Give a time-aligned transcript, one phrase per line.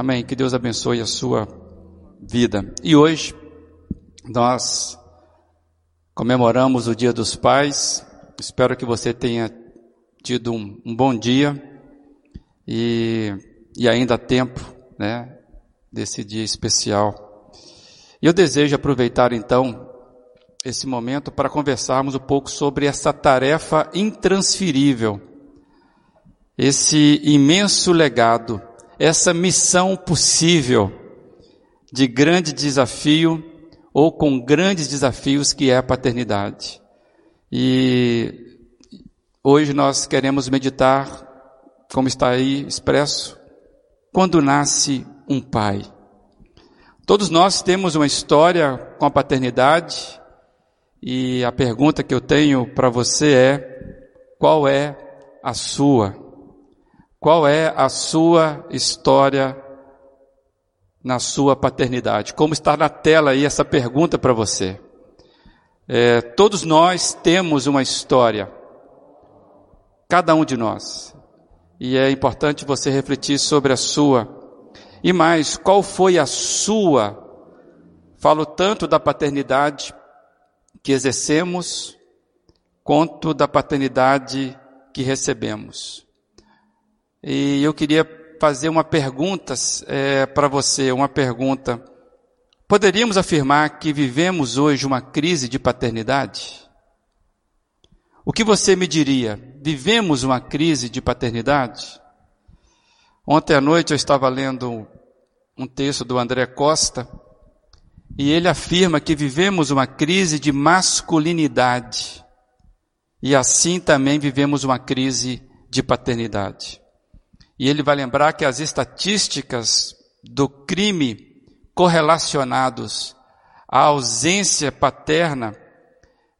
[0.00, 0.24] Amém.
[0.24, 1.48] Que Deus abençoe a sua
[2.22, 2.72] vida.
[2.84, 3.34] E hoje
[4.24, 4.96] nós
[6.14, 8.06] comemoramos o Dia dos Pais.
[8.38, 9.50] Espero que você tenha
[10.22, 11.60] tido um, um bom dia
[12.64, 13.34] e,
[13.76, 14.60] e ainda há tempo,
[14.96, 15.36] né,
[15.92, 17.50] desse dia especial.
[18.22, 19.84] E eu desejo aproveitar então
[20.64, 25.20] esse momento para conversarmos um pouco sobre essa tarefa intransferível,
[26.56, 28.67] esse imenso legado
[28.98, 30.92] essa missão possível
[31.92, 33.42] de grande desafio
[33.94, 36.82] ou com grandes desafios que é a paternidade.
[37.50, 38.58] E
[39.42, 41.26] hoje nós queremos meditar,
[41.92, 43.38] como está aí expresso,
[44.12, 45.82] quando nasce um pai.
[47.06, 50.20] Todos nós temos uma história com a paternidade
[51.02, 54.96] e a pergunta que eu tenho para você é: qual é
[55.42, 56.27] a sua?
[57.20, 59.60] Qual é a sua história
[61.02, 62.32] na sua paternidade?
[62.32, 64.80] Como está na tela aí essa pergunta para você?
[65.88, 68.52] É, todos nós temos uma história,
[70.08, 71.16] cada um de nós,
[71.80, 74.28] e é importante você refletir sobre a sua.
[75.02, 77.24] E mais, qual foi a sua?
[78.18, 79.92] Falo tanto da paternidade
[80.84, 81.96] que exercemos,
[82.84, 84.58] quanto da paternidade
[84.94, 86.07] que recebemos.
[87.22, 88.06] E eu queria
[88.40, 89.54] fazer uma pergunta
[89.86, 91.82] é, para você, uma pergunta.
[92.68, 96.68] Poderíamos afirmar que vivemos hoje uma crise de paternidade?
[98.24, 99.40] O que você me diria?
[99.60, 102.00] Vivemos uma crise de paternidade?
[103.26, 104.86] Ontem à noite eu estava lendo
[105.56, 107.08] um texto do André Costa
[108.16, 112.24] e ele afirma que vivemos uma crise de masculinidade
[113.22, 116.80] e assim também vivemos uma crise de paternidade.
[117.58, 121.16] E ele vai lembrar que as estatísticas do crime
[121.74, 123.16] correlacionados
[123.68, 125.56] à ausência paterna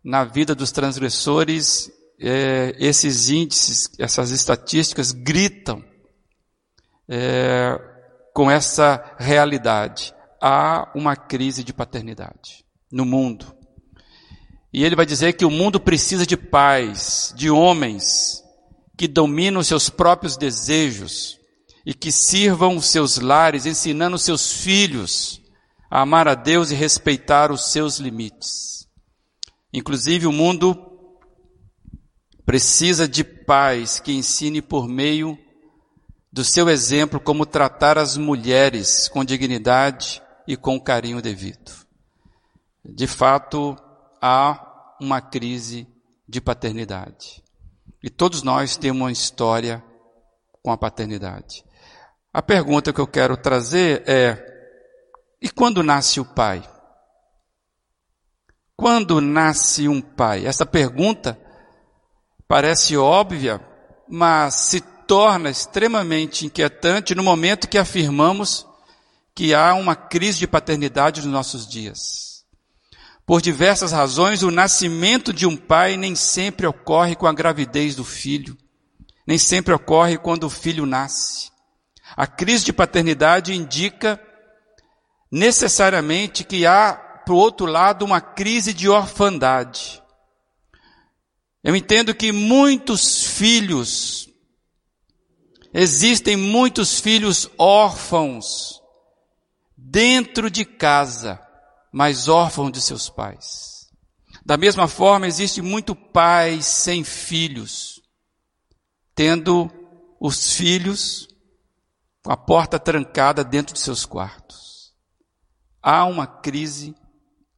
[0.05, 5.85] na vida dos transgressores, é, esses índices, essas estatísticas gritam
[7.09, 7.79] é,
[8.33, 10.15] com essa realidade.
[10.41, 13.55] Há uma crise de paternidade no mundo.
[14.73, 18.43] E ele vai dizer que o mundo precisa de pais, de homens
[18.99, 21.39] que dominam seus próprios desejos
[21.87, 25.41] e que sirvam os seus lares, ensinando seus filhos
[25.89, 28.89] a amar a Deus e respeitar os seus limites.
[29.73, 30.77] Inclusive, o mundo
[32.45, 35.39] precisa de pais que ensine por meio
[36.33, 41.73] do seu exemplo como tratar as mulheres com dignidade e com carinho devido.
[42.85, 43.77] De fato,
[44.21, 45.87] há uma crise
[46.29, 47.45] de paternidade.
[48.03, 49.83] E todos nós temos uma história
[50.63, 51.65] com a paternidade.
[52.33, 54.39] A pergunta que eu quero trazer é:
[55.41, 56.63] e quando nasce o pai?
[58.77, 60.47] Quando nasce um pai?
[60.47, 61.39] Essa pergunta
[62.47, 63.61] parece óbvia,
[64.09, 68.67] mas se torna extremamente inquietante no momento que afirmamos
[69.35, 72.28] que há uma crise de paternidade nos nossos dias.
[73.29, 78.03] Por diversas razões, o nascimento de um pai nem sempre ocorre com a gravidez do
[78.03, 78.57] filho,
[79.27, 81.51] nem sempre ocorre quando o filho nasce.
[82.17, 84.19] A crise de paternidade indica
[85.31, 86.95] necessariamente que há,
[87.27, 90.03] por outro lado, uma crise de orfandade.
[91.63, 94.27] Eu entendo que muitos filhos,
[95.75, 98.81] existem muitos filhos órfãos
[99.77, 101.47] dentro de casa
[101.93, 103.89] mas órfão de seus pais.
[104.45, 108.01] Da mesma forma, existe muito pais sem filhos,
[109.15, 109.71] tendo
[110.21, 111.29] os filhos
[112.23, 114.93] com a porta trancada dentro de seus quartos.
[115.83, 116.95] Há uma crise,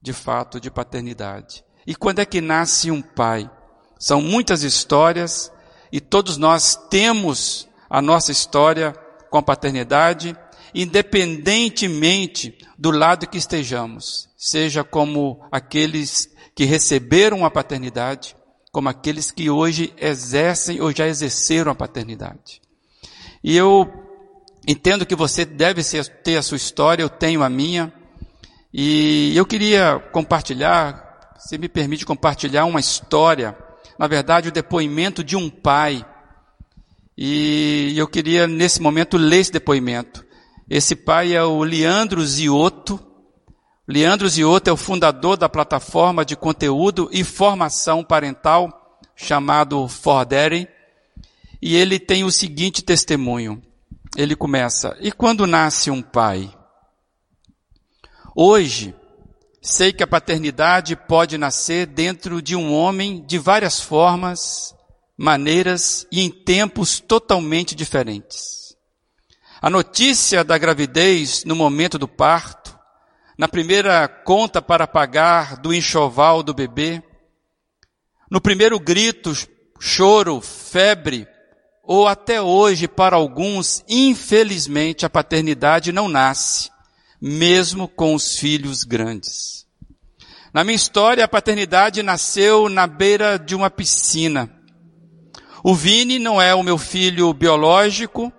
[0.00, 1.64] de fato, de paternidade.
[1.86, 3.50] E quando é que nasce um pai?
[3.98, 5.52] São muitas histórias
[5.92, 8.92] e todos nós temos a nossa história
[9.30, 10.36] com a paternidade
[10.75, 18.36] independentemente do lado que estejamos, seja como aqueles que receberam a paternidade,
[18.72, 22.60] como aqueles que hoje exercem ou já exerceram a paternidade.
[23.42, 23.91] E eu
[24.66, 25.83] entendo que você deve
[26.22, 27.92] ter a sua história, eu tenho a minha,
[28.72, 33.56] e eu queria compartilhar, se me permite compartilhar uma história,
[33.98, 36.06] na verdade o depoimento de um pai,
[37.16, 40.24] e eu queria nesse momento ler esse depoimento.
[40.70, 43.00] Esse pai é o Leandro Ziotto.
[43.88, 50.68] Leandro Ziotto é o fundador da plataforma de conteúdo e formação parental chamado Fordere.
[51.60, 53.60] E ele tem o seguinte testemunho.
[54.16, 56.48] ele começa: E quando nasce um pai?
[58.32, 58.94] Hoje,
[59.60, 64.72] sei que a paternidade pode nascer dentro de um homem de várias formas,
[65.18, 68.69] maneiras e em tempos totalmente diferentes.
[69.62, 72.78] A notícia da gravidez no momento do parto,
[73.36, 77.03] na primeira conta para pagar do enxoval do bebê,
[78.30, 79.33] no primeiro grito,
[79.78, 81.28] choro, febre,
[81.83, 86.71] ou até hoje, para alguns, infelizmente, a paternidade não nasce,
[87.21, 89.66] mesmo com os filhos grandes.
[90.54, 94.51] Na minha história, a paternidade nasceu na beira de uma piscina.
[95.63, 98.33] O Vini não é o meu filho biológico.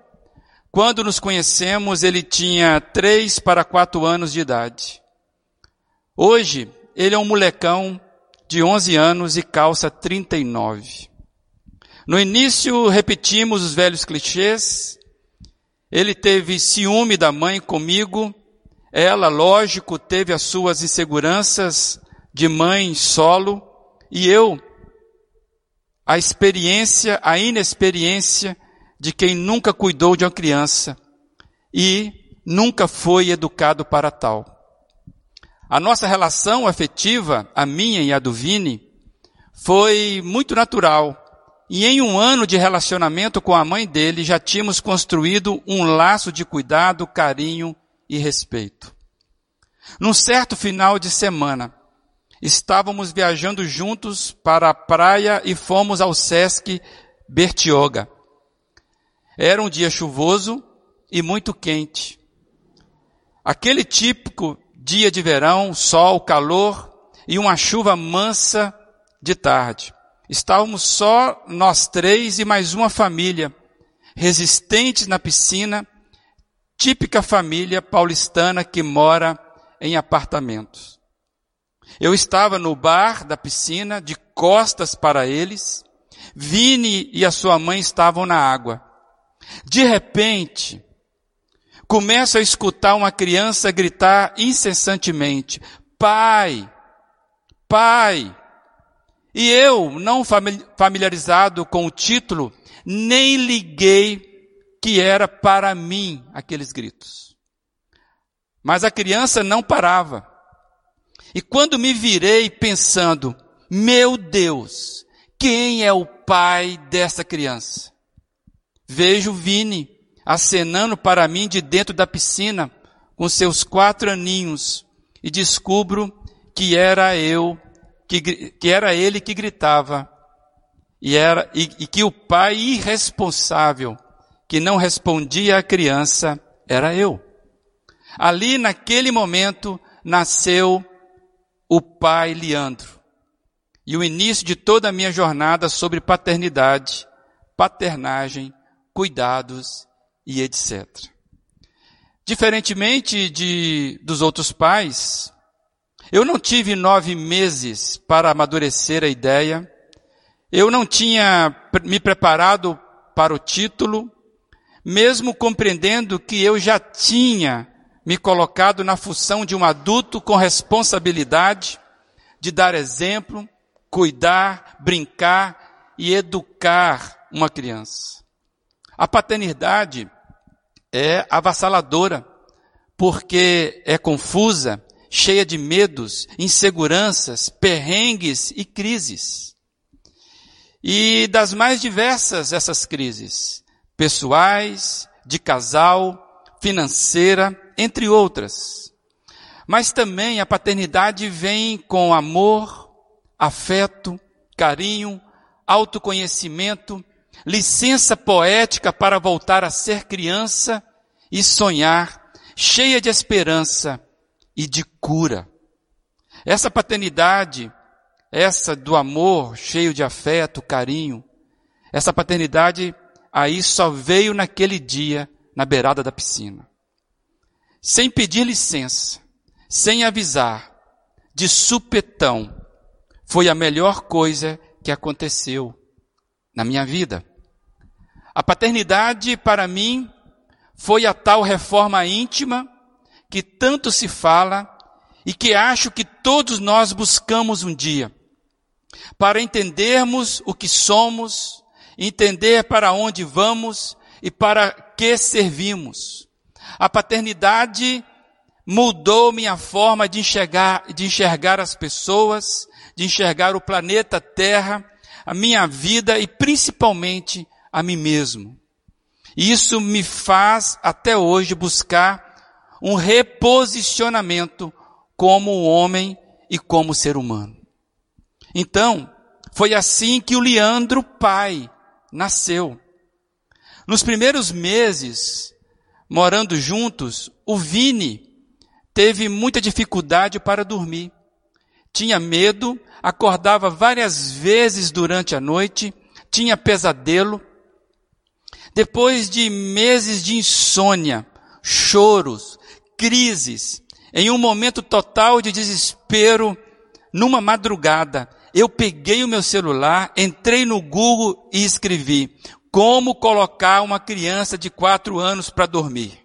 [0.71, 5.01] Quando nos conhecemos, ele tinha três para quatro anos de idade.
[6.15, 8.00] Hoje, ele é um molecão
[8.47, 11.09] de 11 anos e calça 39.
[12.07, 14.97] No início repetimos os velhos clichês.
[15.91, 18.33] Ele teve ciúme da mãe comigo.
[18.94, 22.00] Ela, lógico, teve as suas inseguranças
[22.33, 23.62] de mãe solo.
[24.09, 24.57] E eu,
[26.06, 28.56] a experiência, a inexperiência
[29.01, 30.95] de quem nunca cuidou de uma criança
[31.74, 32.13] e
[32.45, 34.45] nunca foi educado para tal.
[35.68, 38.80] A nossa relação afetiva, a minha e a do Vini,
[39.56, 41.18] foi muito natural
[41.68, 46.31] e em um ano de relacionamento com a mãe dele, já tínhamos construído um laço
[46.31, 47.75] de cuidado, carinho
[48.07, 48.94] e respeito.
[50.00, 51.74] Num certo final de semana,
[52.39, 56.80] estávamos viajando juntos para a praia e fomos ao Sesc
[57.27, 58.07] Bertioga.
[59.43, 60.63] Era um dia chuvoso
[61.11, 62.19] e muito quente.
[63.43, 66.93] Aquele típico dia de verão, sol, calor
[67.27, 68.71] e uma chuva mansa
[69.19, 69.95] de tarde.
[70.29, 73.51] Estávamos só nós três e mais uma família,
[74.15, 75.88] resistentes na piscina,
[76.77, 79.39] típica família paulistana que mora
[79.81, 80.99] em apartamentos.
[81.99, 85.83] Eu estava no bar da piscina, de costas para eles.
[86.35, 88.90] Vini e a sua mãe estavam na água.
[89.65, 90.83] De repente,
[91.88, 95.61] começo a escutar uma criança gritar incessantemente:
[95.97, 96.71] Pai,
[97.67, 98.35] pai.
[99.33, 102.51] E eu, não familiarizado com o título,
[102.85, 104.21] nem liguei
[104.81, 107.35] que era para mim aqueles gritos.
[108.63, 110.27] Mas a criança não parava.
[111.33, 113.35] E quando me virei pensando,
[113.69, 115.05] meu Deus,
[115.39, 117.90] quem é o pai dessa criança?
[118.93, 119.89] Vejo Vini
[120.25, 122.69] acenando para mim de dentro da piscina
[123.15, 124.85] com seus quatro aninhos
[125.23, 126.13] e descubro
[126.53, 127.57] que era eu
[128.05, 130.11] que, que era ele que gritava,
[131.01, 133.95] e, era, e, e que o pai irresponsável,
[134.49, 137.21] que não respondia à criança, era eu.
[138.17, 140.83] Ali, naquele momento, nasceu
[141.69, 142.99] o pai Leandro.
[143.88, 147.07] E o início de toda a minha jornada sobre paternidade,
[147.55, 148.53] paternagem,
[148.93, 149.88] cuidados
[150.25, 150.88] e etc.
[152.25, 155.33] Diferentemente de, dos outros pais,
[156.11, 159.69] eu não tive nove meses para amadurecer a ideia.
[160.51, 162.79] Eu não tinha me preparado
[163.15, 164.11] para o título,
[164.83, 167.67] mesmo compreendendo que eu já tinha
[168.05, 171.79] me colocado na função de um adulto com responsabilidade
[172.39, 173.48] de dar exemplo,
[173.89, 178.20] cuidar, brincar e educar uma criança.
[179.01, 180.08] A paternidade
[180.93, 182.24] é avassaladora,
[182.96, 184.79] porque é confusa,
[185.10, 189.55] cheia de medos, inseguranças, perrengues e crises.
[190.84, 193.63] E das mais diversas essas crises,
[193.98, 198.93] pessoais, de casal, financeira, entre outras.
[199.65, 202.88] Mas também a paternidade vem com amor,
[203.39, 204.20] afeto,
[204.55, 205.20] carinho,
[205.65, 207.03] autoconhecimento,
[207.45, 210.83] licença poética para voltar a ser criança
[211.31, 214.00] e sonhar, cheia de esperança,
[214.55, 215.47] e de cura.
[216.45, 217.71] Essa paternidade,
[218.31, 221.23] essa do amor cheio de afeto, carinho,
[221.91, 222.95] essa paternidade
[223.31, 226.67] aí só veio naquele dia na beirada da piscina.
[227.81, 229.19] Sem pedir licença,
[229.67, 230.71] sem avisar,
[231.33, 232.55] de supetão,
[233.25, 235.73] foi a melhor coisa que aconteceu
[236.55, 237.25] na minha vida.
[238.34, 240.10] A paternidade para mim
[240.75, 242.67] foi a tal reforma íntima
[243.29, 244.67] que tanto se fala
[245.25, 248.12] e que acho que todos nós buscamos um dia,
[249.17, 251.63] para entendermos o que somos,
[251.98, 256.27] entender para onde vamos e para que servimos.
[256.79, 258.03] A paternidade
[258.65, 264.84] mudou minha forma de enxergar, de enxergar as pessoas, de enxergar o planeta Terra,
[265.25, 268.59] a minha vida e principalmente a mim mesmo.
[269.35, 272.31] Isso me faz até hoje buscar
[272.81, 274.73] um reposicionamento
[275.15, 276.17] como homem
[276.49, 277.55] e como ser humano.
[278.53, 279.09] Então,
[279.53, 281.69] foi assim que o Leandro pai
[282.11, 282.79] nasceu.
[283.87, 285.53] Nos primeiros meses,
[286.09, 288.31] morando juntos, o Vini
[288.93, 291.11] teve muita dificuldade para dormir.
[291.93, 295.93] Tinha medo, acordava várias vezes durante a noite,
[296.29, 297.41] tinha pesadelo.
[298.74, 301.25] Depois de meses de insônia,
[301.62, 302.58] choros,
[302.98, 303.81] crises,
[304.13, 306.58] em um momento total de desespero,
[307.13, 312.38] numa madrugada, eu peguei o meu celular, entrei no Google e escrevi
[312.72, 316.20] como colocar uma criança de quatro anos para dormir.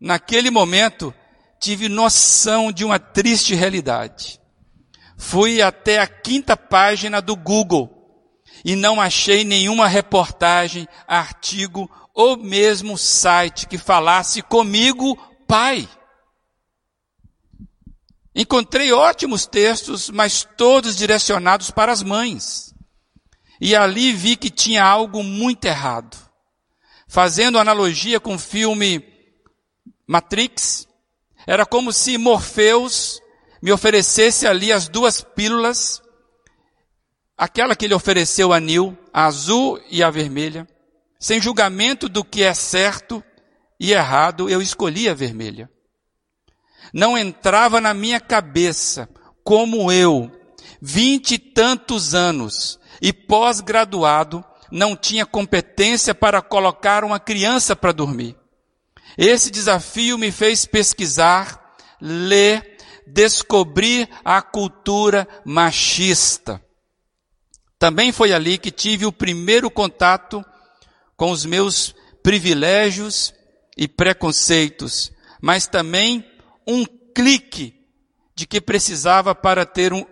[0.00, 1.14] Naquele momento,
[1.60, 4.40] tive noção de uma triste realidade.
[5.18, 7.92] Fui até a quinta página do Google
[8.64, 15.88] e não achei nenhuma reportagem, artigo ou mesmo site que falasse comigo, pai.
[18.32, 22.72] Encontrei ótimos textos, mas todos direcionados para as mães.
[23.60, 26.16] E ali vi que tinha algo muito errado.
[27.08, 29.04] Fazendo analogia com o filme
[30.06, 30.86] Matrix,
[31.44, 33.20] era como se Morpheus
[33.62, 36.02] me oferecesse ali as duas pílulas,
[37.36, 40.66] aquela que ele ofereceu a Nil, a azul e a vermelha.
[41.18, 43.22] Sem julgamento do que é certo
[43.80, 45.68] e errado, eu escolhi a vermelha.
[46.92, 49.08] Não entrava na minha cabeça
[49.44, 50.30] como eu,
[50.80, 58.36] vinte e tantos anos e pós-graduado, não tinha competência para colocar uma criança para dormir.
[59.16, 62.77] Esse desafio me fez pesquisar, ler,
[63.12, 66.62] descobrir a cultura machista.
[67.78, 70.44] Também foi ali que tive o primeiro contato
[71.16, 73.32] com os meus privilégios
[73.76, 76.24] e preconceitos, mas também
[76.66, 76.84] um
[77.14, 77.74] clique
[78.34, 80.04] de que precisava para ter, um,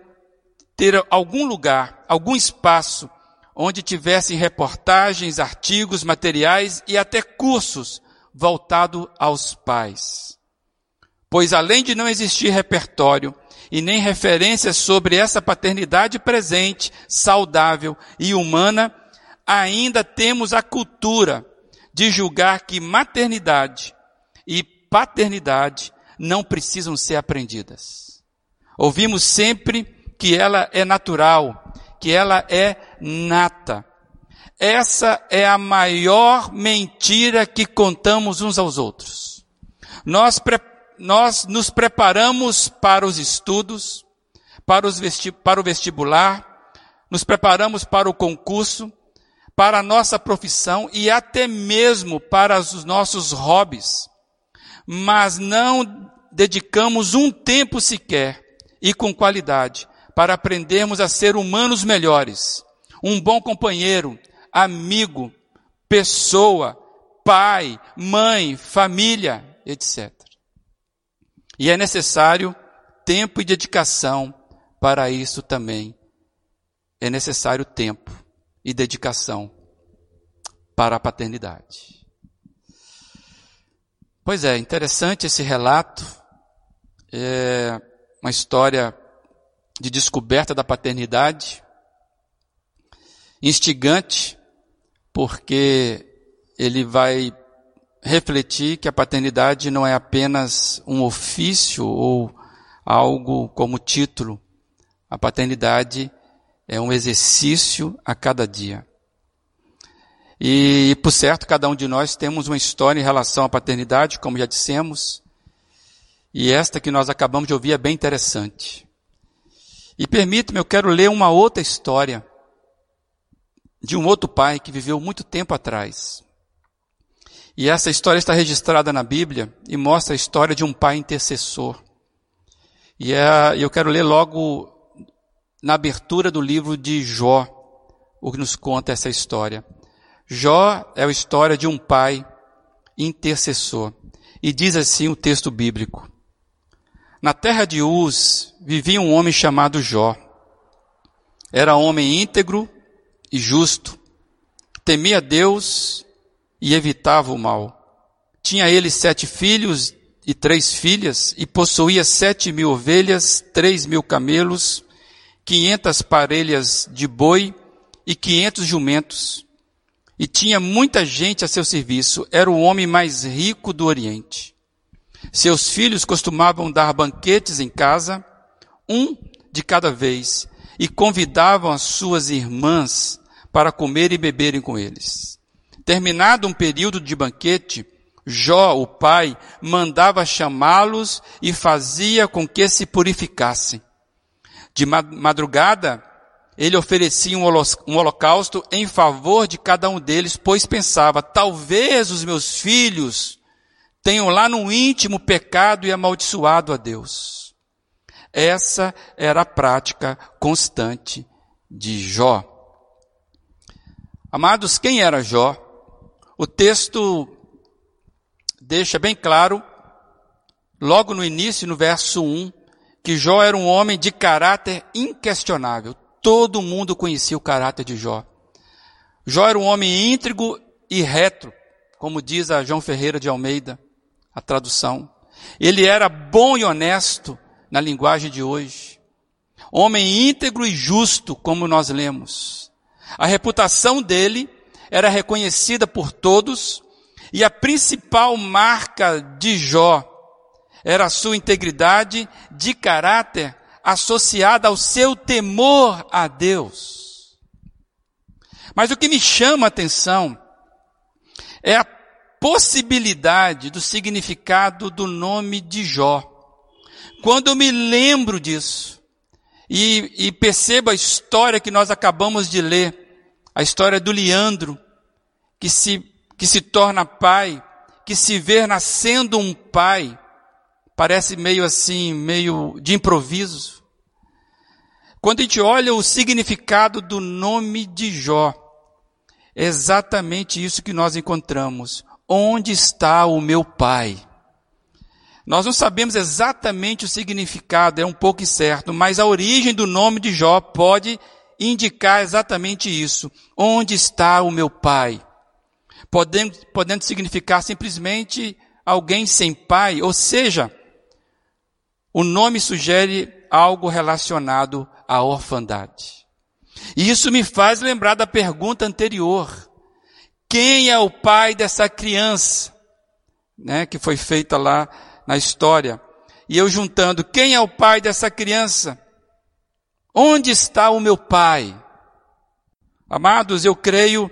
[0.75, 3.09] ter algum lugar, algum espaço
[3.55, 8.01] onde tivessem reportagens, artigos, materiais e até cursos
[8.33, 10.36] voltado aos pais.
[11.29, 13.33] Pois além de não existir repertório
[13.71, 18.93] e nem referências sobre essa paternidade presente, saudável e humana,
[19.45, 21.45] ainda temos a cultura
[21.93, 23.93] de julgar que maternidade
[24.45, 28.23] e paternidade não precisam ser aprendidas.
[28.77, 29.83] Ouvimos sempre
[30.17, 33.85] que ela é natural, que ela é nata.
[34.59, 39.45] Essa é a maior mentira que contamos uns aos outros.
[40.05, 40.39] Nós,
[40.99, 44.05] nós nos preparamos para os estudos,
[44.65, 46.45] para, os vesti para o vestibular,
[47.09, 48.91] nos preparamos para o concurso,
[49.55, 54.07] para a nossa profissão e até mesmo para os nossos hobbies
[54.87, 58.41] mas não dedicamos um tempo sequer
[58.81, 59.85] e com qualidade
[60.15, 62.63] para aprendermos a ser humanos melhores,
[63.03, 64.17] um bom companheiro,
[64.51, 65.31] amigo,
[65.89, 66.77] pessoa,
[67.25, 70.11] pai, mãe, família, etc.
[71.57, 72.55] E é necessário
[73.05, 74.33] tempo e dedicação
[74.79, 75.97] para isso também.
[76.99, 78.11] É necessário tempo
[78.63, 79.51] e dedicação
[80.75, 82.05] para a paternidade.
[84.23, 86.05] Pois é, interessante esse relato.
[87.11, 87.81] É
[88.21, 88.93] uma história
[89.79, 91.63] de descoberta da paternidade,
[93.41, 94.37] instigante,
[95.13, 96.05] porque
[96.59, 97.31] ele vai
[98.07, 102.33] refletir que a paternidade não é apenas um ofício ou
[102.85, 104.41] algo como título.
[105.09, 106.09] A paternidade
[106.67, 108.87] é um exercício a cada dia.
[110.39, 114.37] E, por certo, cada um de nós temos uma história em relação à paternidade, como
[114.37, 115.23] já dissemos.
[116.33, 118.87] E esta que nós acabamos de ouvir é bem interessante.
[119.97, 122.25] E permita-me, eu quero ler uma outra história
[123.81, 126.23] de um outro pai que viveu muito tempo atrás.
[127.57, 131.81] E essa história está registrada na Bíblia e mostra a história de um pai intercessor.
[132.99, 134.71] E é, eu quero ler logo
[135.63, 137.47] na abertura do livro de Jó,
[138.21, 139.65] o que nos conta essa história.
[140.27, 142.23] Jó é a história de um pai
[142.95, 143.91] intercessor.
[144.41, 146.07] E diz assim o texto bíblico.
[147.19, 150.15] Na terra de Uz vivia um homem chamado Jó.
[151.51, 152.69] Era homem íntegro
[153.31, 153.97] e justo.
[154.85, 156.05] Temia Deus
[156.61, 157.73] e evitava o mal.
[158.41, 159.93] Tinha ele sete filhos
[160.25, 164.83] e três filhas, e possuía sete mil ovelhas, três mil camelos,
[165.45, 167.55] quinhentas parelhas de boi
[168.05, 169.45] e quinhentos jumentos.
[170.19, 174.53] E tinha muita gente a seu serviço, era o homem mais rico do Oriente.
[175.31, 178.23] Seus filhos costumavam dar banquetes em casa,
[178.89, 179.15] um
[179.51, 180.47] de cada vez,
[180.77, 183.19] e convidavam as suas irmãs
[183.51, 185.36] para comer e beberem com eles.
[185.87, 187.85] Terminado um período de banquete,
[188.25, 193.81] Jó, o pai, mandava chamá-los e fazia com que se purificassem.
[194.73, 196.03] De madrugada,
[196.57, 197.45] ele oferecia um
[197.95, 203.39] holocausto em favor de cada um deles, pois pensava, talvez os meus filhos
[204.03, 207.55] tenham lá no íntimo pecado e amaldiçoado a Deus.
[208.33, 211.25] Essa era a prática constante
[211.71, 212.43] de Jó.
[214.29, 215.63] Amados, quem era Jó?
[216.37, 217.27] O texto
[218.61, 219.63] deixa bem claro,
[220.79, 222.53] logo no início, no verso 1,
[223.03, 225.95] que Jó era um homem de caráter inquestionável.
[226.21, 228.23] Todo mundo conhecia o caráter de Jó.
[229.25, 231.51] Jó era um homem íntegro e reto,
[231.97, 233.79] como diz a João Ferreira de Almeida,
[234.31, 235.09] a tradução.
[235.59, 237.35] Ele era bom e honesto
[237.71, 238.99] na linguagem de hoje.
[239.71, 242.71] Homem íntegro e justo, como nós lemos.
[243.17, 244.47] A reputação dele
[244.89, 246.81] era reconhecida por todos
[247.33, 250.03] e a principal marca de Jó
[250.83, 257.37] era a sua integridade de caráter associada ao seu temor a Deus.
[258.75, 260.37] Mas o que me chama a atenção
[261.63, 261.85] é a
[262.39, 266.23] possibilidade do significado do nome de Jó.
[267.23, 269.01] Quando eu me lembro disso
[269.69, 273.06] e, e percebo a história que nós acabamos de ler,
[273.57, 274.77] a história do Leandro,
[275.59, 276.05] que se
[276.37, 277.63] que se torna pai,
[278.05, 280.15] que se vê nascendo um pai,
[280.95, 283.81] parece meio assim, meio de improviso.
[285.19, 288.53] Quando a gente olha o significado do nome de Jó,
[289.55, 292.05] é exatamente isso que nós encontramos.
[292.29, 294.23] Onde está o meu pai?
[295.47, 300.19] Nós não sabemos exatamente o significado, é um pouco incerto, mas a origem do nome
[300.19, 301.19] de Jó pode
[301.59, 303.31] indicar exatamente isso.
[303.55, 305.21] Onde está o meu pai?
[306.09, 310.71] podendo, podendo significar simplesmente alguém sem pai, ou seja,
[312.13, 316.25] o nome sugere algo relacionado à orfandade.
[316.95, 319.69] E isso me faz lembrar da pergunta anterior.
[320.49, 322.73] Quem é o pai dessa criança?
[323.57, 324.87] Né, que foi feita lá
[325.27, 325.99] na história.
[326.47, 328.97] E eu juntando, quem é o pai dessa criança?
[330.19, 331.79] Onde está o meu pai?
[333.07, 334.31] Amados, eu creio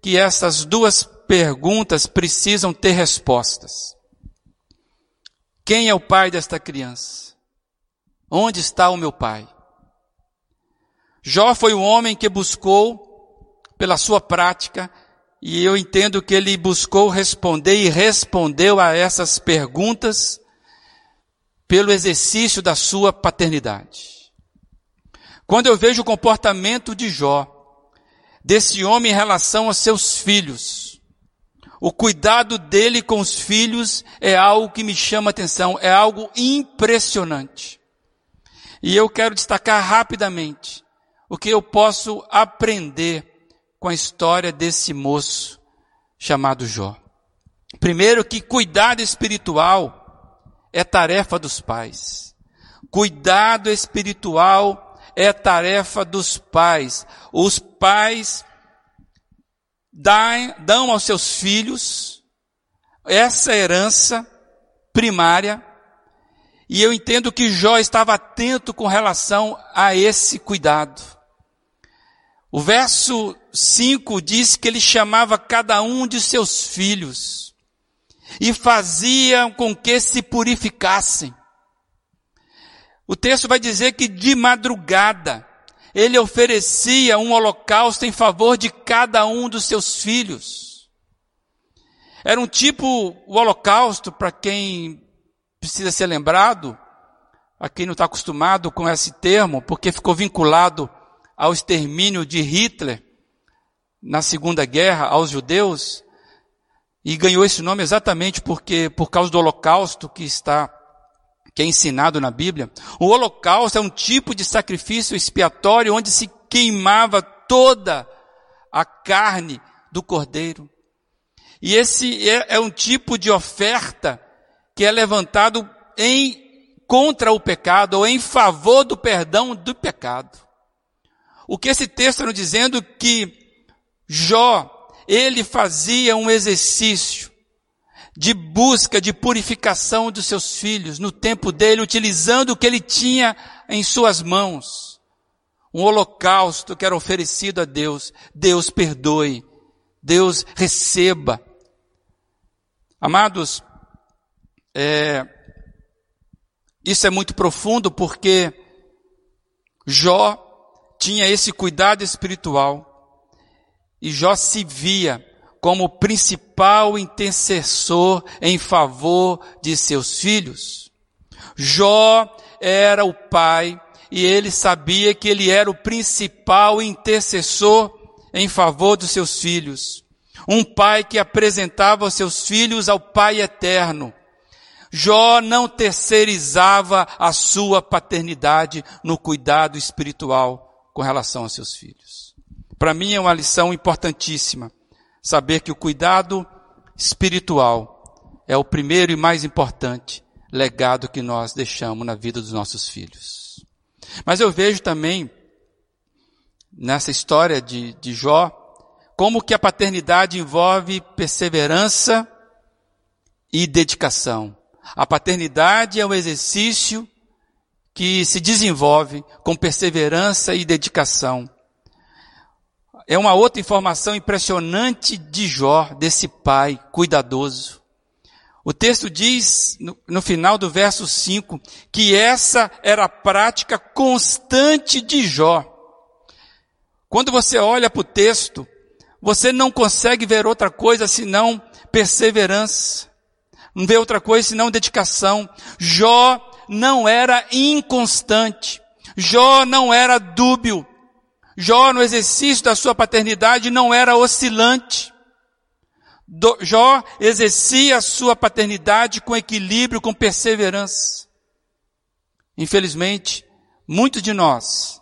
[0.00, 3.94] que essas duas perguntas precisam ter respostas.
[5.66, 7.34] Quem é o pai desta criança?
[8.30, 9.46] Onde está o meu pai?
[11.22, 14.90] Jó foi o homem que buscou, pela sua prática,
[15.42, 20.40] e eu entendo que ele buscou responder e respondeu a essas perguntas
[21.68, 24.21] pelo exercício da sua paternidade.
[25.52, 27.46] Quando eu vejo o comportamento de Jó,
[28.42, 30.98] desse homem em relação aos seus filhos.
[31.78, 37.78] O cuidado dele com os filhos é algo que me chama atenção, é algo impressionante.
[38.82, 40.82] E eu quero destacar rapidamente
[41.28, 45.60] o que eu posso aprender com a história desse moço
[46.18, 46.96] chamado Jó.
[47.78, 52.34] Primeiro que cuidado espiritual é tarefa dos pais.
[52.90, 57.06] Cuidado espiritual é tarefa dos pais.
[57.32, 58.44] Os pais
[60.58, 62.22] dão aos seus filhos
[63.04, 64.26] essa herança
[64.92, 65.62] primária.
[66.68, 71.02] E eu entendo que Jó estava atento com relação a esse cuidado.
[72.50, 77.54] O verso 5 diz que ele chamava cada um de seus filhos
[78.40, 81.34] e fazia com que se purificassem.
[83.12, 85.46] O texto vai dizer que de madrugada
[85.94, 90.88] ele oferecia um holocausto em favor de cada um dos seus filhos.
[92.24, 95.06] Era um tipo, o holocausto, para quem
[95.60, 96.74] precisa ser lembrado,
[97.60, 100.88] a quem não está acostumado com esse termo, porque ficou vinculado
[101.36, 103.04] ao extermínio de Hitler
[104.02, 106.02] na Segunda Guerra aos judeus,
[107.04, 110.74] e ganhou esse nome exatamente porque, por causa do holocausto que está
[111.54, 112.70] que é ensinado na Bíblia.
[112.98, 118.08] O holocausto é um tipo de sacrifício expiatório onde se queimava toda
[118.70, 119.60] a carne
[119.90, 120.68] do cordeiro.
[121.60, 124.20] E esse é, é um tipo de oferta
[124.74, 126.42] que é levantado em
[126.86, 130.38] contra o pecado ou em favor do perdão do pecado.
[131.46, 133.40] O que esse texto está nos dizendo que
[134.08, 137.31] Jó, ele fazia um exercício
[138.16, 143.36] de busca de purificação dos seus filhos no tempo dele, utilizando o que ele tinha
[143.68, 145.00] em suas mãos.
[145.72, 148.12] Um holocausto que era oferecido a Deus.
[148.34, 149.42] Deus perdoe.
[150.02, 151.40] Deus receba.
[153.00, 153.62] Amados,
[154.74, 155.26] é,
[156.84, 158.52] isso é muito profundo porque
[159.86, 160.38] Jó
[161.00, 163.26] tinha esse cuidado espiritual
[164.00, 165.24] e Jó se via
[165.62, 170.90] como principal intercessor em favor de seus filhos.
[171.54, 177.96] Jó era o pai e ele sabia que ele era o principal intercessor
[178.34, 180.04] em favor dos seus filhos.
[180.48, 184.12] Um pai que apresentava os seus filhos ao Pai eterno.
[184.90, 192.34] Jó não terceirizava a sua paternidade no cuidado espiritual com relação aos seus filhos.
[192.76, 194.72] Para mim é uma lição importantíssima
[195.22, 196.44] saber que o cuidado
[196.96, 202.88] espiritual é o primeiro e mais importante legado que nós deixamos na vida dos nossos
[202.88, 203.64] filhos.
[204.26, 205.30] Mas eu vejo também,
[206.70, 208.50] nessa história de, de Jó,
[209.16, 212.28] como que a paternidade envolve perseverança
[213.52, 214.56] e dedicação.
[214.96, 217.08] A paternidade é um exercício
[217.94, 221.48] que se desenvolve com perseverança e dedicação
[223.06, 227.82] é uma outra informação impressionante de Jó, desse pai cuidadoso.
[228.64, 231.60] O texto diz, no, no, final do verso 5,
[231.90, 235.68] que essa era a prática constante de Jó.
[237.08, 238.66] Quando você olha para o texto,
[239.20, 241.60] você não consegue ver outra coisa senão
[241.90, 243.10] perseverança.
[243.74, 245.48] Não vê outra coisa senão dedicação.
[245.78, 248.80] Jó não era inconstante.
[249.16, 250.86] Jó não era dúbio.
[251.56, 255.12] Jó, no exercício da sua paternidade, não era oscilante.
[256.26, 261.26] Do, Jó exercia a sua paternidade com equilíbrio, com perseverança.
[262.56, 263.44] Infelizmente,
[263.86, 265.00] muitos de nós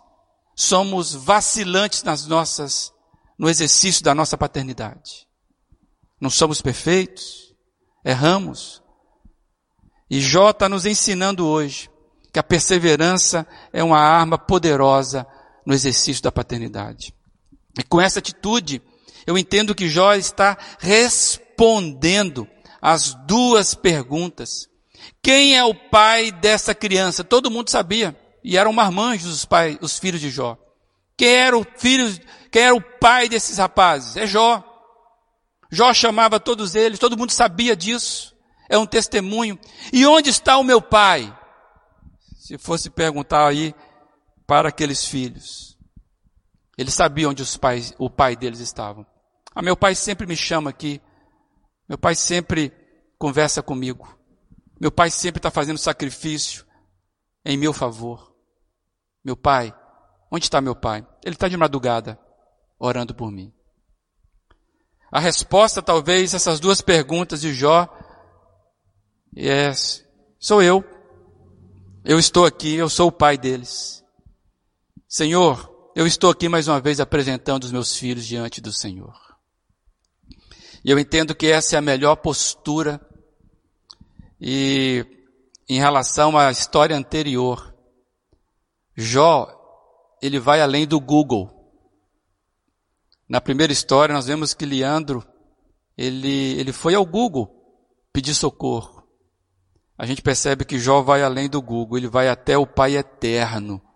[0.55, 2.91] somos vacilantes nas nossas,
[3.37, 5.27] no exercício da nossa paternidade.
[6.19, 7.55] Não somos perfeitos,
[8.03, 8.81] erramos.
[10.09, 11.89] E Jó está nos ensinando hoje
[12.31, 15.25] que a perseverança é uma arma poderosa
[15.65, 17.13] no exercício da paternidade.
[17.77, 18.81] E com essa atitude,
[19.25, 22.47] eu entendo que Jó está respondendo
[22.81, 24.67] as duas perguntas.
[25.21, 27.23] Quem é o pai dessa criança?
[27.23, 28.17] Todo mundo sabia.
[28.43, 30.57] E eram marmanjos os, pais, os filhos de Jó.
[31.15, 32.19] Quem era o filho,
[32.49, 34.17] quem era o pai desses rapazes?
[34.17, 34.63] É Jó.
[35.71, 38.35] Jó chamava todos eles, todo mundo sabia disso.
[38.67, 39.59] É um testemunho.
[39.93, 41.31] E onde está o meu pai?
[42.39, 43.75] Se fosse perguntar aí,
[44.51, 45.77] para aqueles filhos.
[46.77, 49.05] Eles sabiam onde os pais, o pai deles estavam.
[49.55, 51.01] Ah, meu pai sempre me chama aqui.
[51.87, 52.69] Meu pai sempre
[53.17, 54.13] conversa comigo.
[54.77, 56.65] Meu pai sempre está fazendo sacrifício
[57.45, 58.35] em meu favor.
[59.23, 59.73] Meu pai,
[60.29, 61.07] onde está meu pai?
[61.23, 62.19] Ele está de madrugada,
[62.77, 63.53] orando por mim.
[65.09, 67.87] A resposta, talvez, essas duas perguntas de Jó
[69.33, 69.71] é:
[70.37, 70.83] sou eu.
[72.03, 74.00] Eu estou aqui, eu sou o pai deles.
[75.13, 79.13] Senhor, eu estou aqui mais uma vez apresentando os meus filhos diante do Senhor.
[80.85, 82.97] E eu entendo que essa é a melhor postura.
[84.39, 85.05] E
[85.67, 87.75] em relação à história anterior,
[88.95, 89.53] Jó,
[90.21, 91.75] ele vai além do Google.
[93.27, 95.27] Na primeira história, nós vemos que Leandro,
[95.97, 97.53] ele, ele foi ao Google
[98.13, 99.05] pedir socorro.
[99.97, 103.90] A gente percebe que Jó vai além do Google, ele vai até o Pai Eterno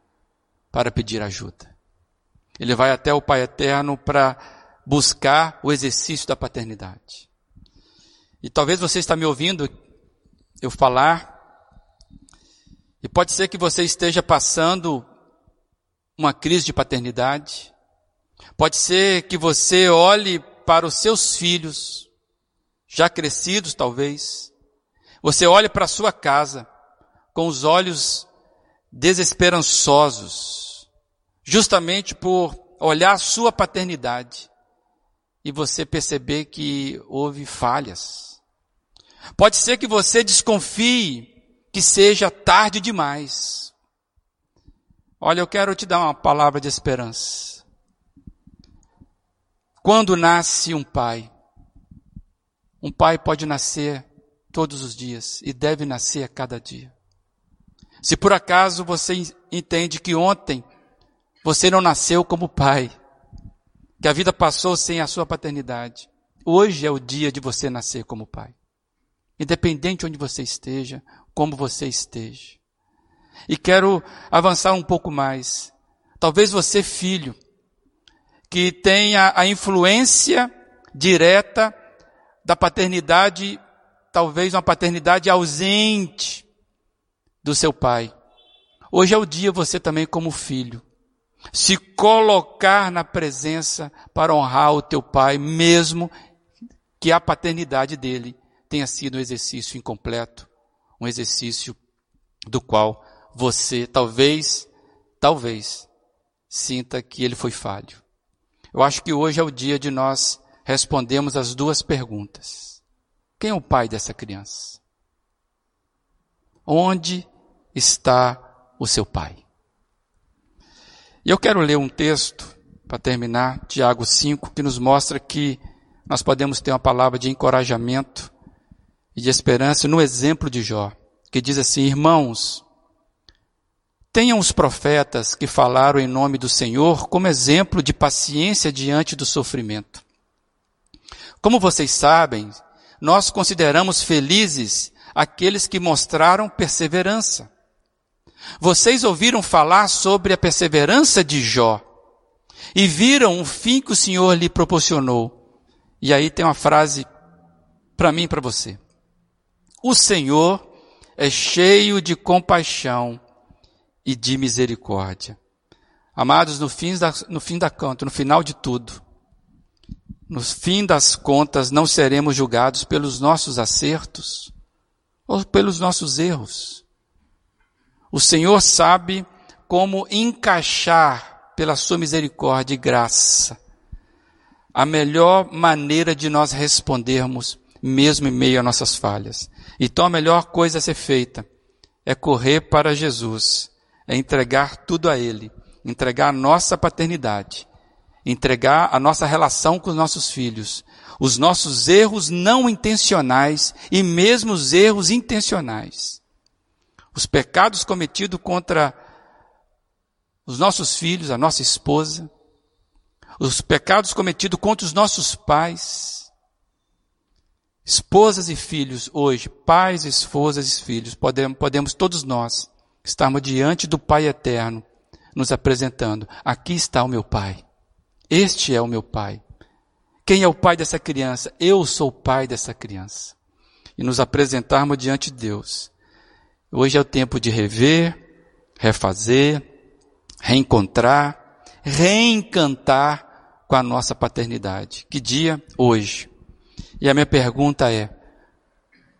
[0.75, 1.73] para pedir ajuda.
[2.59, 4.37] Ele vai até o Pai Eterno para
[4.85, 7.29] buscar o exercício da paternidade.
[8.43, 9.69] E talvez você está me ouvindo
[10.61, 11.33] eu falar,
[13.01, 15.05] e pode ser que você esteja passando
[16.17, 17.73] uma crise de paternidade.
[18.57, 22.09] Pode ser que você olhe para os seus filhos,
[22.85, 24.51] já crescidos talvez.
[25.21, 26.67] Você olhe para a sua casa
[27.33, 28.27] com os olhos
[28.91, 30.64] desesperançosos,
[31.45, 34.49] justamente por olhar a sua paternidade
[35.43, 38.41] e você perceber que houve falhas.
[39.37, 41.33] Pode ser que você desconfie
[41.71, 43.73] que seja tarde demais.
[45.21, 47.63] Olha, eu quero te dar uma palavra de esperança.
[49.83, 51.31] Quando nasce um pai,
[52.85, 54.05] Um pai pode nascer
[54.51, 56.93] todos os dias e deve nascer a cada dia.
[57.99, 59.15] Se por acaso você
[59.51, 60.63] entende que ontem
[61.45, 62.89] você não nasceu como pai,
[64.01, 66.09] que a vida passou sem a sua paternidade,
[66.43, 68.55] hoje é o dia de você nascer como pai.
[69.39, 71.03] Independente de onde você esteja,
[71.35, 72.57] como você esteja.
[73.47, 75.71] E quero avançar um pouco mais.
[76.19, 77.35] Talvez você, filho,
[78.49, 80.51] que tenha a influência
[80.95, 81.71] direta
[82.43, 83.59] da paternidade,
[84.11, 86.43] talvez uma paternidade ausente
[87.43, 88.11] do seu pai.
[88.91, 90.81] Hoje é o dia você também como filho
[91.53, 96.09] se colocar na presença para honrar o teu pai, mesmo
[96.99, 98.35] que a paternidade dele
[98.67, 100.49] tenha sido um exercício incompleto,
[100.99, 101.75] um exercício
[102.47, 103.03] do qual
[103.35, 104.67] você talvez,
[105.19, 105.87] talvez,
[106.49, 108.03] sinta que ele foi falho.
[108.73, 112.83] Eu acho que hoje é o dia de nós respondermos as duas perguntas.
[113.39, 114.81] Quem é o pai dessa criança?
[116.65, 117.27] Onde
[117.73, 119.44] está o seu pai?
[121.25, 122.55] E eu quero ler um texto,
[122.87, 125.59] para terminar, Tiago 5, que nos mostra que
[126.07, 128.31] nós podemos ter uma palavra de encorajamento
[129.15, 130.91] e de esperança no exemplo de Jó,
[131.31, 132.63] que diz assim: Irmãos,
[134.13, 139.25] tenham os profetas que falaram em nome do Senhor como exemplo de paciência diante do
[139.25, 140.03] sofrimento.
[141.41, 142.51] Como vocês sabem,
[143.01, 147.54] nós consideramos felizes aqueles que mostraram perseverança.
[148.59, 151.81] Vocês ouviram falar sobre a perseverança de Jó
[152.75, 155.59] e viram o fim que o Senhor lhe proporcionou.
[156.01, 157.05] E aí tem uma frase
[157.97, 158.77] para mim e para você.
[159.83, 160.65] O Senhor
[161.17, 163.19] é cheio de compaixão
[164.05, 165.37] e de misericórdia.
[166.15, 169.01] Amados, no fim da, no fim da conta, no final de tudo,
[170.29, 174.51] no fim das contas, não seremos julgados pelos nossos acertos
[175.27, 176.84] ou pelos nossos erros.
[178.15, 179.25] O Senhor sabe
[179.67, 183.59] como encaixar pela sua misericórdia e graça
[184.73, 189.49] a melhor maneira de nós respondermos, mesmo em meio a nossas falhas.
[189.77, 191.45] Então a melhor coisa a ser feita
[192.05, 193.69] é correr para Jesus,
[194.07, 195.51] é entregar tudo a Ele,
[195.83, 197.67] entregar a nossa paternidade,
[198.25, 200.85] entregar a nossa relação com os nossos filhos,
[201.19, 206.23] os nossos erros não intencionais e mesmo os erros intencionais
[207.15, 208.93] os pecados cometidos contra
[210.45, 212.29] os nossos filhos, a nossa esposa,
[213.39, 216.31] os pecados cometidos contra os nossos pais,
[217.85, 222.69] esposas e filhos hoje, pais, esposas e filhos, podemos, podemos todos nós
[223.03, 224.83] estarmos diante do Pai eterno,
[225.35, 227.65] nos apresentando: aqui está o meu Pai,
[228.29, 229.41] este é o meu Pai.
[230.25, 231.53] Quem é o pai dessa criança?
[231.59, 233.35] Eu sou o pai dessa criança.
[233.95, 235.91] E nos apresentarmos diante de Deus
[236.77, 238.13] Hoje é o tempo de rever,
[238.77, 239.63] refazer,
[240.41, 245.07] reencontrar, reencantar com a nossa paternidade.
[245.09, 245.63] Que dia?
[245.77, 246.29] Hoje.
[246.99, 248.09] E a minha pergunta é: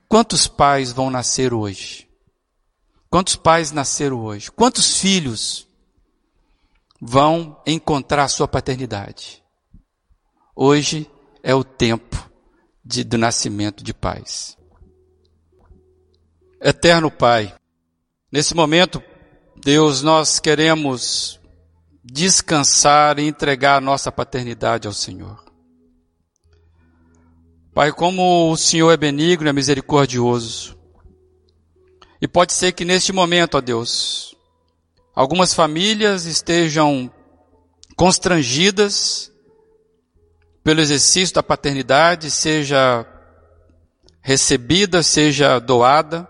[0.10, 2.10] quantos pais vão nascer hoje?
[3.10, 4.52] Quantos pais nasceram hoje?
[4.52, 5.66] Quantos filhos
[7.00, 9.42] vão encontrar sua paternidade?
[10.54, 11.10] Hoje
[11.42, 12.30] é o tempo
[12.84, 14.58] de, do nascimento de pais.
[16.62, 17.54] Eterno Pai,
[18.32, 19.02] nesse momento,
[19.58, 21.40] Deus, nós queremos
[22.04, 25.44] descansar e entregar a nossa paternidade ao Senhor.
[27.74, 30.78] Pai, como o Senhor é benigno e é misericordioso.
[32.22, 34.36] E pode ser que neste momento, ó Deus,
[35.14, 37.12] algumas famílias estejam
[37.96, 39.32] constrangidas
[40.64, 43.06] pelo exercício da paternidade, seja
[44.22, 46.28] recebida, seja doada.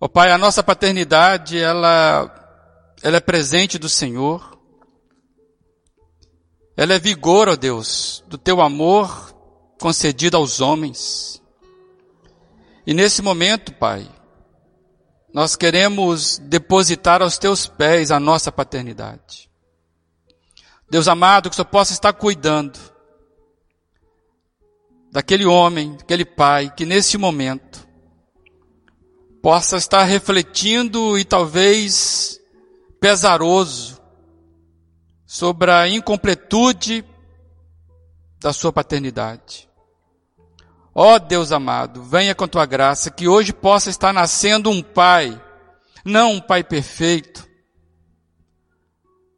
[0.00, 2.32] Ó oh, Pai, a nossa paternidade, ela,
[3.02, 4.56] ela é presente do Senhor.
[6.76, 9.34] Ela é vigor, ó oh Deus, do teu amor
[9.80, 11.42] concedido aos homens.
[12.86, 14.08] E nesse momento, Pai,
[15.34, 19.50] nós queremos depositar aos teus pés a nossa paternidade.
[20.88, 22.78] Deus amado, que o Senhor possa estar cuidando
[25.10, 27.87] daquele homem, daquele pai, que nesse momento
[29.42, 32.40] possa estar refletindo e talvez
[33.00, 34.00] pesaroso
[35.26, 37.04] sobre a incompletude
[38.40, 39.68] da sua paternidade.
[40.94, 45.40] Ó oh, Deus amado, venha com tua graça que hoje possa estar nascendo um pai,
[46.04, 47.46] não um pai perfeito,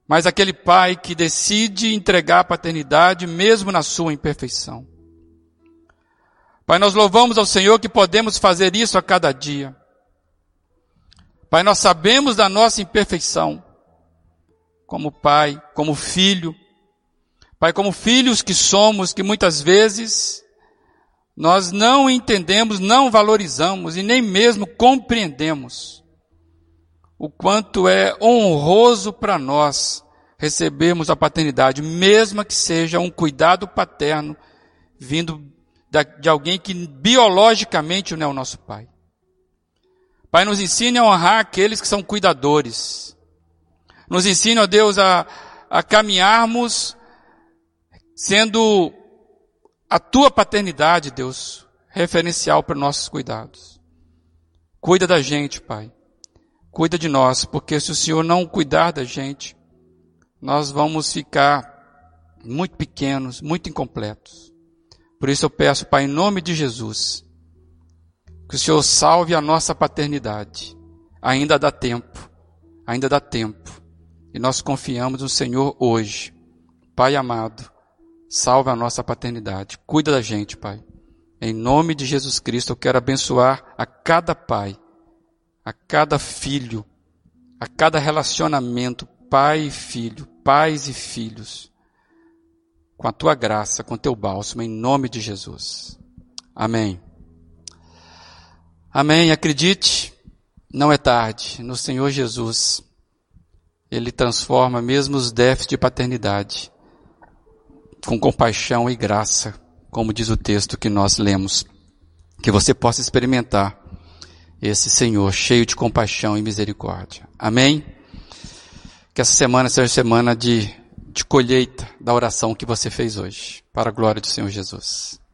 [0.08, 4.86] mas aquele pai que decide entregar a paternidade mesmo na sua imperfeição.
[6.66, 9.76] Pai, nós louvamos ao Senhor que podemos fazer isso a cada dia.
[11.50, 13.62] Pai, nós sabemos da nossa imperfeição,
[14.86, 16.54] como pai, como filho.
[17.58, 20.42] Pai, como filhos que somos, que muitas vezes
[21.36, 26.00] nós não entendemos, não valorizamos e nem mesmo compreendemos
[27.18, 30.02] o quanto é honroso para nós
[30.38, 34.34] recebermos a paternidade, mesmo que seja um cuidado paterno
[34.98, 35.46] vindo
[36.18, 38.89] de alguém que biologicamente não é o nosso pai.
[40.30, 43.16] Pai, nos ensine a honrar aqueles que são cuidadores.
[44.08, 45.26] Nos ensine, ó Deus, a,
[45.68, 46.96] a caminharmos
[48.14, 48.92] sendo
[49.88, 53.80] a tua paternidade, Deus, referencial para nossos cuidados.
[54.80, 55.92] Cuida da gente, Pai.
[56.70, 59.56] Cuida de nós, porque se o Senhor não cuidar da gente,
[60.40, 61.68] nós vamos ficar
[62.44, 64.52] muito pequenos, muito incompletos.
[65.18, 67.24] Por isso eu peço, Pai, em nome de Jesus,
[68.50, 70.76] que o Senhor salve a nossa paternidade.
[71.22, 72.28] Ainda dá tempo,
[72.84, 73.80] ainda dá tempo.
[74.34, 76.34] E nós confiamos no Senhor hoje.
[76.96, 77.70] Pai amado,
[78.28, 79.78] salve a nossa paternidade.
[79.86, 80.82] Cuida da gente, Pai.
[81.40, 84.76] Em nome de Jesus Cristo, eu quero abençoar a cada pai,
[85.64, 86.84] a cada filho,
[87.60, 91.72] a cada relacionamento, pai e filho, pais e filhos,
[92.96, 95.96] com a tua graça, com o teu bálsamo, em nome de Jesus.
[96.54, 97.00] Amém.
[98.92, 99.30] Amém.
[99.30, 100.12] Acredite,
[100.72, 101.62] não é tarde.
[101.62, 102.82] No Senhor Jesus,
[103.90, 106.72] Ele transforma mesmo os déficits de paternidade
[108.04, 109.54] com compaixão e graça,
[109.90, 111.64] como diz o texto que nós lemos.
[112.42, 113.78] Que você possa experimentar
[114.60, 117.28] esse Senhor cheio de compaixão e misericórdia.
[117.38, 117.84] Amém?
[119.14, 120.68] Que essa semana seja semana de,
[121.12, 125.19] de colheita da oração que você fez hoje, para a glória do Senhor Jesus.